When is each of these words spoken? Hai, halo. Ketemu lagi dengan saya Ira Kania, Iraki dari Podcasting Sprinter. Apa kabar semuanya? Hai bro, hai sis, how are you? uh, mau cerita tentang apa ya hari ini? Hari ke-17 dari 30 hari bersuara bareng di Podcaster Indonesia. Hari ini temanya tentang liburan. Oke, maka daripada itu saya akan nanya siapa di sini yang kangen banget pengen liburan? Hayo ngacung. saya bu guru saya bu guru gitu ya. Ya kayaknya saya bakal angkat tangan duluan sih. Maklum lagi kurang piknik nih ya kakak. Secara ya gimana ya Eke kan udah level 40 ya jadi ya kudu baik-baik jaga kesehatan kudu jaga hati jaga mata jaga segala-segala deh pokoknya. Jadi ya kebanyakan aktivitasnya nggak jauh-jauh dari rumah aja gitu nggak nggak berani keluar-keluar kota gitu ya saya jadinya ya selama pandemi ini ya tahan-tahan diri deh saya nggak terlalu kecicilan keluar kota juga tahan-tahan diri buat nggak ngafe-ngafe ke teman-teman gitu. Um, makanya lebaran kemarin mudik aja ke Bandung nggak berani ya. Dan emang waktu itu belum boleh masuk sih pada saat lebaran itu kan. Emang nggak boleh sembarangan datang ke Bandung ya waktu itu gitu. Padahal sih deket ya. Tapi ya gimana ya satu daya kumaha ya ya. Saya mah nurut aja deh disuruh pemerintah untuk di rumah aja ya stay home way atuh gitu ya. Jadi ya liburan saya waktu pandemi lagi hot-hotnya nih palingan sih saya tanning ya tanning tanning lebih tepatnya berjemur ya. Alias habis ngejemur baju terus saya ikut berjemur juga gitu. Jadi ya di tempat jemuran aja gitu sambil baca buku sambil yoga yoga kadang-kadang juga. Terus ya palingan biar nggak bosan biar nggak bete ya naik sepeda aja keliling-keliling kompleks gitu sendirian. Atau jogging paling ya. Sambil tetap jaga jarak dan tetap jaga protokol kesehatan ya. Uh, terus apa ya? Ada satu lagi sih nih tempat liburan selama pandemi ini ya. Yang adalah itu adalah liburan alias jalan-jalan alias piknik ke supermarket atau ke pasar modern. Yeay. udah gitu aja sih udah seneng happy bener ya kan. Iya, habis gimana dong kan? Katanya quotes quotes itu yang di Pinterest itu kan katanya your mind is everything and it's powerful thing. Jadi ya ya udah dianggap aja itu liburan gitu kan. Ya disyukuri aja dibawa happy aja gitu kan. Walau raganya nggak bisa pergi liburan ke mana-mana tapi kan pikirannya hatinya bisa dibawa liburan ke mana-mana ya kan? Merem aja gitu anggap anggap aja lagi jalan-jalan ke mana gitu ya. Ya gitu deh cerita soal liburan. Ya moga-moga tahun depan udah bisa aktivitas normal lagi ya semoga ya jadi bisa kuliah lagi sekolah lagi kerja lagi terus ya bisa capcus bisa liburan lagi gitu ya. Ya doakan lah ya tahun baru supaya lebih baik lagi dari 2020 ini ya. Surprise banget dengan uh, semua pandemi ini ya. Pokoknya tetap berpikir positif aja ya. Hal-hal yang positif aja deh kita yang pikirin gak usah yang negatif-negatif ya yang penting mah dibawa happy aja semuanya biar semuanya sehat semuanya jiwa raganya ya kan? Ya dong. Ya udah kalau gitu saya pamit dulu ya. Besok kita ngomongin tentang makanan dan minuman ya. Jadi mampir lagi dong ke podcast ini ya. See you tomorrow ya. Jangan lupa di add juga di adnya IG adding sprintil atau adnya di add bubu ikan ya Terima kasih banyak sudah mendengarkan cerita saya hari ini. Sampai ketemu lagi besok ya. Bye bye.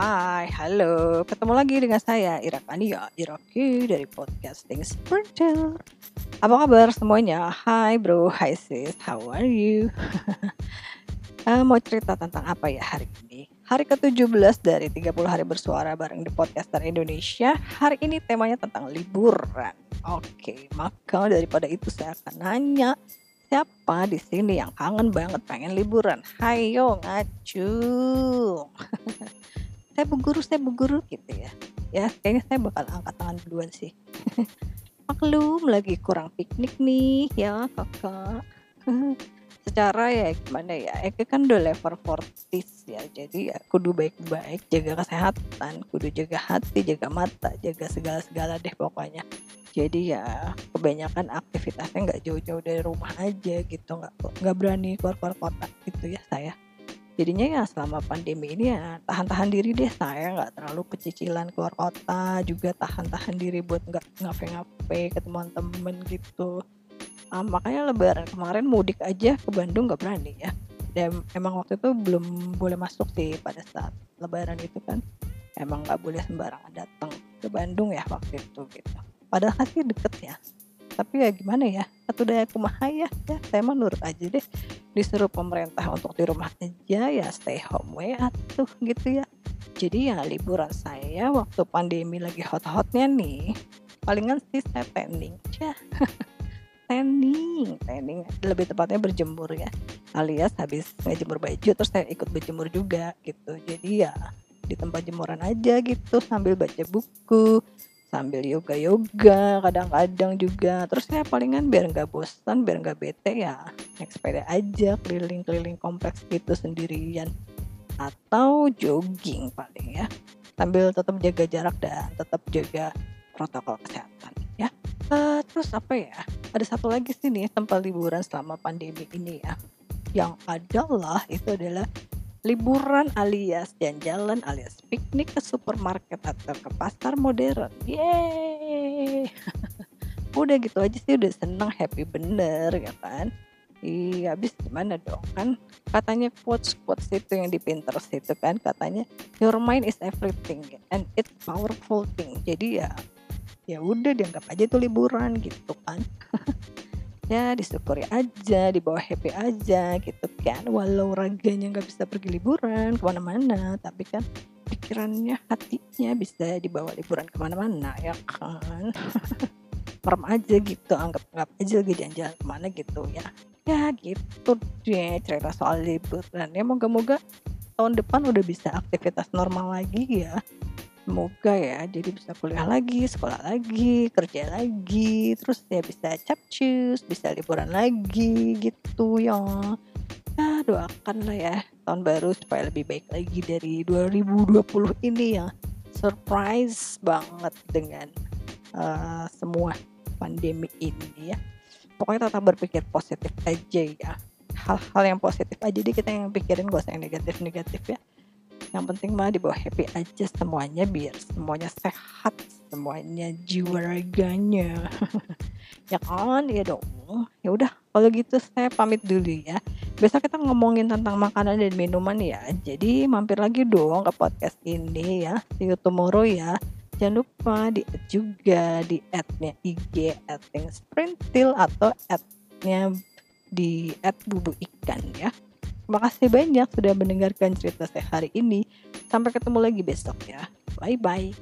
Hai, 0.00 0.48
halo. 0.56 1.28
Ketemu 1.28 1.52
lagi 1.52 1.76
dengan 1.76 2.00
saya 2.00 2.40
Ira 2.40 2.56
Kania, 2.64 3.12
Iraki 3.20 3.84
dari 3.84 4.08
Podcasting 4.08 4.80
Sprinter. 4.80 5.76
Apa 6.40 6.64
kabar 6.64 6.88
semuanya? 6.88 7.52
Hai 7.52 8.00
bro, 8.00 8.32
hai 8.32 8.56
sis, 8.56 8.96
how 9.04 9.20
are 9.28 9.44
you? 9.44 9.92
uh, 11.44 11.60
mau 11.68 11.76
cerita 11.84 12.16
tentang 12.16 12.48
apa 12.48 12.72
ya 12.72 12.80
hari 12.80 13.12
ini? 13.28 13.44
Hari 13.68 13.84
ke-17 13.84 14.64
dari 14.64 14.88
30 14.88 15.12
hari 15.20 15.44
bersuara 15.44 15.92
bareng 15.92 16.24
di 16.24 16.32
Podcaster 16.32 16.80
Indonesia. 16.80 17.52
Hari 17.76 18.00
ini 18.00 18.24
temanya 18.24 18.56
tentang 18.56 18.88
liburan. 18.88 19.76
Oke, 20.08 20.72
maka 20.80 21.28
daripada 21.28 21.68
itu 21.68 21.92
saya 21.92 22.16
akan 22.16 22.40
nanya 22.40 22.96
siapa 23.52 24.08
di 24.08 24.16
sini 24.16 24.64
yang 24.64 24.72
kangen 24.80 25.12
banget 25.12 25.44
pengen 25.44 25.76
liburan? 25.76 26.24
Hayo 26.40 26.96
ngacung. 27.04 28.72
saya 29.94 30.04
bu 30.06 30.16
guru 30.22 30.40
saya 30.40 30.58
bu 30.62 30.70
guru 30.74 30.98
gitu 31.10 31.30
ya. 31.34 31.50
Ya 31.90 32.06
kayaknya 32.22 32.42
saya 32.46 32.58
bakal 32.62 32.84
angkat 32.86 33.14
tangan 33.18 33.36
duluan 33.46 33.70
sih. 33.74 33.90
Maklum 35.10 35.66
lagi 35.66 35.98
kurang 35.98 36.30
piknik 36.38 36.78
nih 36.78 37.26
ya 37.34 37.66
kakak. 37.74 38.46
Secara 39.60 40.08
ya 40.08 40.32
gimana 40.32 40.72
ya 40.72 40.94
Eke 41.04 41.28
kan 41.28 41.44
udah 41.44 41.60
level 41.60 41.94
40 42.00 42.90
ya 42.90 43.02
jadi 43.12 43.54
ya 43.54 43.58
kudu 43.68 43.92
baik-baik 43.92 44.66
jaga 44.72 45.04
kesehatan 45.04 45.84
kudu 45.92 46.08
jaga 46.10 46.40
hati 46.40 46.80
jaga 46.80 47.12
mata 47.12 47.52
jaga 47.60 47.86
segala-segala 47.90 48.56
deh 48.56 48.72
pokoknya. 48.72 49.26
Jadi 49.70 50.16
ya 50.16 50.54
kebanyakan 50.74 51.30
aktivitasnya 51.30 51.98
nggak 52.08 52.22
jauh-jauh 52.24 52.62
dari 52.64 52.80
rumah 52.82 53.12
aja 53.20 53.62
gitu 53.62 53.90
nggak 54.00 54.14
nggak 54.42 54.56
berani 54.56 54.96
keluar-keluar 54.98 55.36
kota 55.38 55.66
gitu 55.86 56.08
ya 56.08 56.22
saya 56.26 56.54
jadinya 57.18 57.46
ya 57.60 57.62
selama 57.66 57.98
pandemi 58.04 58.54
ini 58.54 58.72
ya 58.72 59.02
tahan-tahan 59.04 59.50
diri 59.50 59.74
deh 59.74 59.90
saya 59.90 60.32
nggak 60.36 60.52
terlalu 60.56 60.82
kecicilan 60.94 61.50
keluar 61.52 61.74
kota 61.74 62.40
juga 62.46 62.70
tahan-tahan 62.76 63.34
diri 63.36 63.60
buat 63.60 63.82
nggak 63.86 64.24
ngafe-ngafe 64.24 65.00
ke 65.12 65.20
teman-teman 65.22 65.96
gitu. 66.06 66.62
Um, 67.30 67.46
makanya 67.46 67.94
lebaran 67.94 68.26
kemarin 68.26 68.66
mudik 68.66 68.98
aja 69.02 69.38
ke 69.38 69.50
Bandung 69.54 69.86
nggak 69.86 70.02
berani 70.02 70.34
ya. 70.38 70.50
Dan 70.90 71.22
emang 71.38 71.54
waktu 71.62 71.78
itu 71.78 71.94
belum 71.94 72.58
boleh 72.58 72.74
masuk 72.74 73.06
sih 73.14 73.38
pada 73.38 73.62
saat 73.70 73.94
lebaran 74.18 74.58
itu 74.58 74.82
kan. 74.82 74.98
Emang 75.54 75.86
nggak 75.86 76.02
boleh 76.02 76.18
sembarangan 76.26 76.72
datang 76.74 77.10
ke 77.38 77.46
Bandung 77.46 77.94
ya 77.94 78.02
waktu 78.10 78.42
itu 78.42 78.66
gitu. 78.74 78.98
Padahal 79.30 79.62
sih 79.70 79.86
deket 79.86 80.14
ya. 80.18 80.34
Tapi 80.90 81.22
ya 81.22 81.30
gimana 81.30 81.64
ya 81.70 81.84
satu 82.10 82.26
daya 82.26 82.44
kumaha 82.50 82.90
ya 82.90 83.06
ya. 83.30 83.38
Saya 83.46 83.62
mah 83.62 83.78
nurut 83.78 84.02
aja 84.02 84.26
deh 84.26 84.44
disuruh 84.90 85.30
pemerintah 85.30 85.86
untuk 85.86 86.12
di 86.18 86.26
rumah 86.26 86.50
aja 86.58 87.10
ya 87.10 87.26
stay 87.30 87.62
home 87.62 87.94
way 87.94 88.18
atuh 88.18 88.66
gitu 88.82 89.22
ya. 89.22 89.26
Jadi 89.78 90.10
ya 90.12 90.20
liburan 90.26 90.70
saya 90.74 91.30
waktu 91.30 91.62
pandemi 91.64 92.18
lagi 92.18 92.42
hot-hotnya 92.42 93.06
nih 93.06 93.54
palingan 94.02 94.40
sih 94.50 94.64
saya 94.72 94.84
tanning 94.96 95.36
ya 95.60 95.76
tanning 96.88 97.76
tanning 97.84 98.26
lebih 98.42 98.66
tepatnya 98.66 98.98
berjemur 98.98 99.50
ya. 99.54 99.70
Alias 100.10 100.50
habis 100.58 100.90
ngejemur 101.06 101.38
baju 101.38 101.70
terus 101.70 101.90
saya 101.90 102.02
ikut 102.10 102.26
berjemur 102.34 102.66
juga 102.66 103.14
gitu. 103.22 103.54
Jadi 103.62 104.02
ya 104.02 104.12
di 104.66 104.78
tempat 104.78 105.02
jemuran 105.02 105.42
aja 105.42 105.82
gitu 105.82 106.22
sambil 106.22 106.54
baca 106.54 106.82
buku 106.86 107.58
sambil 108.10 108.42
yoga 108.42 108.74
yoga 108.74 109.62
kadang-kadang 109.62 110.34
juga. 110.36 110.84
Terus 110.90 111.06
ya 111.08 111.22
palingan 111.22 111.70
biar 111.70 111.94
nggak 111.94 112.10
bosan 112.10 112.66
biar 112.66 112.82
nggak 112.82 112.98
bete 112.98 113.32
ya 113.46 113.56
naik 113.96 114.10
sepeda 114.10 114.42
aja 114.50 114.98
keliling-keliling 115.06 115.78
kompleks 115.78 116.26
gitu 116.28 116.52
sendirian. 116.52 117.30
Atau 117.96 118.68
jogging 118.74 119.54
paling 119.54 120.02
ya. 120.02 120.06
Sambil 120.58 120.92
tetap 120.92 121.16
jaga 121.22 121.44
jarak 121.48 121.76
dan 121.80 122.10
tetap 122.18 122.42
jaga 122.52 122.86
protokol 123.32 123.80
kesehatan 123.80 124.32
ya. 124.60 124.68
Uh, 125.08 125.40
terus 125.48 125.72
apa 125.72 125.94
ya? 125.96 126.18
Ada 126.52 126.76
satu 126.76 126.90
lagi 126.90 127.14
sih 127.14 127.32
nih 127.32 127.48
tempat 127.48 127.80
liburan 127.80 128.20
selama 128.20 128.58
pandemi 128.60 129.06
ini 129.14 129.40
ya. 129.40 129.54
Yang 130.12 130.32
adalah 130.44 131.22
itu 131.30 131.54
adalah 131.54 131.86
liburan 132.40 133.12
alias 133.20 133.76
jalan-jalan 133.76 134.40
alias 134.48 134.80
piknik 134.88 135.36
ke 135.36 135.40
supermarket 135.44 136.20
atau 136.24 136.56
ke 136.56 136.70
pasar 136.80 137.16
modern. 137.20 137.68
Yeay. 137.84 139.28
udah 140.40 140.56
gitu 140.62 140.78
aja 140.78 140.98
sih 141.02 141.18
udah 141.18 141.32
seneng 141.34 141.70
happy 141.74 142.06
bener 142.08 142.72
ya 142.72 142.92
kan. 143.04 143.28
Iya, 143.80 144.36
habis 144.36 144.52
gimana 144.60 145.00
dong 145.00 145.24
kan? 145.32 145.56
Katanya 145.88 146.28
quotes 146.44 146.76
quotes 146.84 147.08
itu 147.12 147.32
yang 147.32 147.48
di 147.48 147.56
Pinterest 147.56 148.12
itu 148.12 148.36
kan 148.36 148.60
katanya 148.60 149.08
your 149.40 149.56
mind 149.56 149.88
is 149.88 149.96
everything 150.04 150.60
and 150.92 151.08
it's 151.16 151.32
powerful 151.44 152.04
thing. 152.16 152.40
Jadi 152.44 152.84
ya 152.84 152.92
ya 153.64 153.80
udah 153.80 154.12
dianggap 154.12 154.44
aja 154.52 154.68
itu 154.68 154.76
liburan 154.76 155.36
gitu 155.40 155.72
kan. 155.88 156.00
Ya 157.30 157.54
disyukuri 157.54 158.02
aja 158.10 158.74
dibawa 158.74 158.98
happy 158.98 159.30
aja 159.30 160.02
gitu 160.02 160.26
kan. 160.42 160.66
Walau 160.66 161.14
raganya 161.14 161.70
nggak 161.70 161.86
bisa 161.86 162.02
pergi 162.02 162.34
liburan 162.34 162.98
ke 162.98 163.02
mana-mana 163.06 163.78
tapi 163.78 164.02
kan 164.02 164.26
pikirannya 164.66 165.38
hatinya 165.46 166.10
bisa 166.18 166.58
dibawa 166.58 166.90
liburan 166.98 167.30
ke 167.30 167.38
mana-mana 167.38 167.94
ya 168.02 168.18
kan? 168.26 168.90
Merem 170.04 170.22
aja 170.26 170.56
gitu 170.58 170.92
anggap 170.98 171.22
anggap 171.30 171.48
aja 171.62 171.74
lagi 171.78 171.92
jalan-jalan 171.94 172.34
ke 172.34 172.44
mana 172.44 172.66
gitu 172.74 173.00
ya. 173.14 173.26
Ya 173.62 173.94
gitu 173.94 174.58
deh 174.82 175.22
cerita 175.22 175.54
soal 175.54 175.86
liburan. 175.86 176.50
Ya 176.50 176.66
moga-moga 176.66 177.22
tahun 177.78 177.94
depan 177.94 178.26
udah 178.26 178.42
bisa 178.42 178.74
aktivitas 178.74 179.30
normal 179.30 179.72
lagi 179.72 180.26
ya 180.26 180.36
semoga 181.04 181.54
ya 181.56 181.80
jadi 181.88 182.10
bisa 182.12 182.30
kuliah 182.38 182.64
lagi 182.68 183.08
sekolah 183.08 183.40
lagi 183.42 184.08
kerja 184.12 184.48
lagi 184.52 185.34
terus 185.36 185.64
ya 185.66 185.80
bisa 185.80 186.14
capcus 186.22 187.00
bisa 187.04 187.32
liburan 187.34 187.68
lagi 187.72 188.56
gitu 188.60 189.20
ya. 189.20 189.40
Ya 190.38 190.64
doakan 190.64 191.16
lah 191.26 191.36
ya 191.36 191.56
tahun 191.84 192.00
baru 192.06 192.32
supaya 192.32 192.70
lebih 192.70 192.86
baik 192.88 193.06
lagi 193.12 193.40
dari 193.44 193.74
2020 193.84 194.62
ini 195.04 195.36
ya. 195.36 195.52
Surprise 195.92 196.96
banget 197.04 197.52
dengan 197.68 198.08
uh, 198.72 199.28
semua 199.28 199.76
pandemi 200.16 200.70
ini 200.80 201.34
ya. 201.34 201.38
Pokoknya 202.00 202.32
tetap 202.32 202.40
berpikir 202.40 202.82
positif 202.88 203.32
aja 203.44 203.82
ya. 203.84 204.12
Hal-hal 204.56 205.16
yang 205.16 205.20
positif 205.20 205.60
aja 205.60 205.76
deh 205.76 205.92
kita 205.92 206.08
yang 206.08 206.32
pikirin 206.32 206.68
gak 206.68 206.84
usah 206.84 206.92
yang 206.96 207.04
negatif-negatif 207.04 207.80
ya 207.96 207.99
yang 208.70 208.86
penting 208.86 209.14
mah 209.14 209.34
dibawa 209.34 209.54
happy 209.54 209.86
aja 209.94 210.26
semuanya 210.30 210.86
biar 210.86 211.14
semuanya 211.18 211.68
sehat 211.82 212.34
semuanya 212.70 213.34
jiwa 213.44 213.82
raganya 213.82 214.86
ya 215.90 215.98
kan? 215.98 216.46
Ya 216.46 216.62
dong. 216.62 216.82
Ya 217.42 217.50
udah 217.50 217.70
kalau 217.90 218.08
gitu 218.14 218.38
saya 218.38 218.70
pamit 218.70 219.02
dulu 219.02 219.42
ya. 219.42 219.58
Besok 219.98 220.30
kita 220.30 220.38
ngomongin 220.38 220.86
tentang 220.86 221.18
makanan 221.18 221.58
dan 221.58 221.74
minuman 221.74 222.16
ya. 222.22 222.40
Jadi 222.62 223.10
mampir 223.10 223.36
lagi 223.42 223.66
dong 223.66 224.06
ke 224.06 224.12
podcast 224.14 224.56
ini 224.62 225.26
ya. 225.26 225.42
See 225.58 225.66
you 225.66 225.76
tomorrow 225.76 226.22
ya. 226.22 226.56
Jangan 227.02 227.24
lupa 227.24 227.72
di 227.74 227.82
add 227.82 228.04
juga 228.06 228.84
di 228.86 229.00
adnya 229.10 229.52
IG 229.64 230.14
adding 230.28 230.68
sprintil 230.70 231.56
atau 231.56 231.90
adnya 232.06 232.94
di 233.50 233.90
add 234.04 234.20
bubu 234.28 234.54
ikan 234.60 235.00
ya 235.16 235.32
Terima 235.90 236.06
kasih 236.06 236.30
banyak 236.30 236.68
sudah 236.70 236.94
mendengarkan 236.94 237.50
cerita 237.58 237.82
saya 237.82 238.06
hari 238.14 238.30
ini. 238.30 238.62
Sampai 239.10 239.34
ketemu 239.34 239.58
lagi 239.58 239.82
besok 239.82 240.22
ya. 240.22 240.46
Bye 240.78 240.94
bye. 240.94 241.34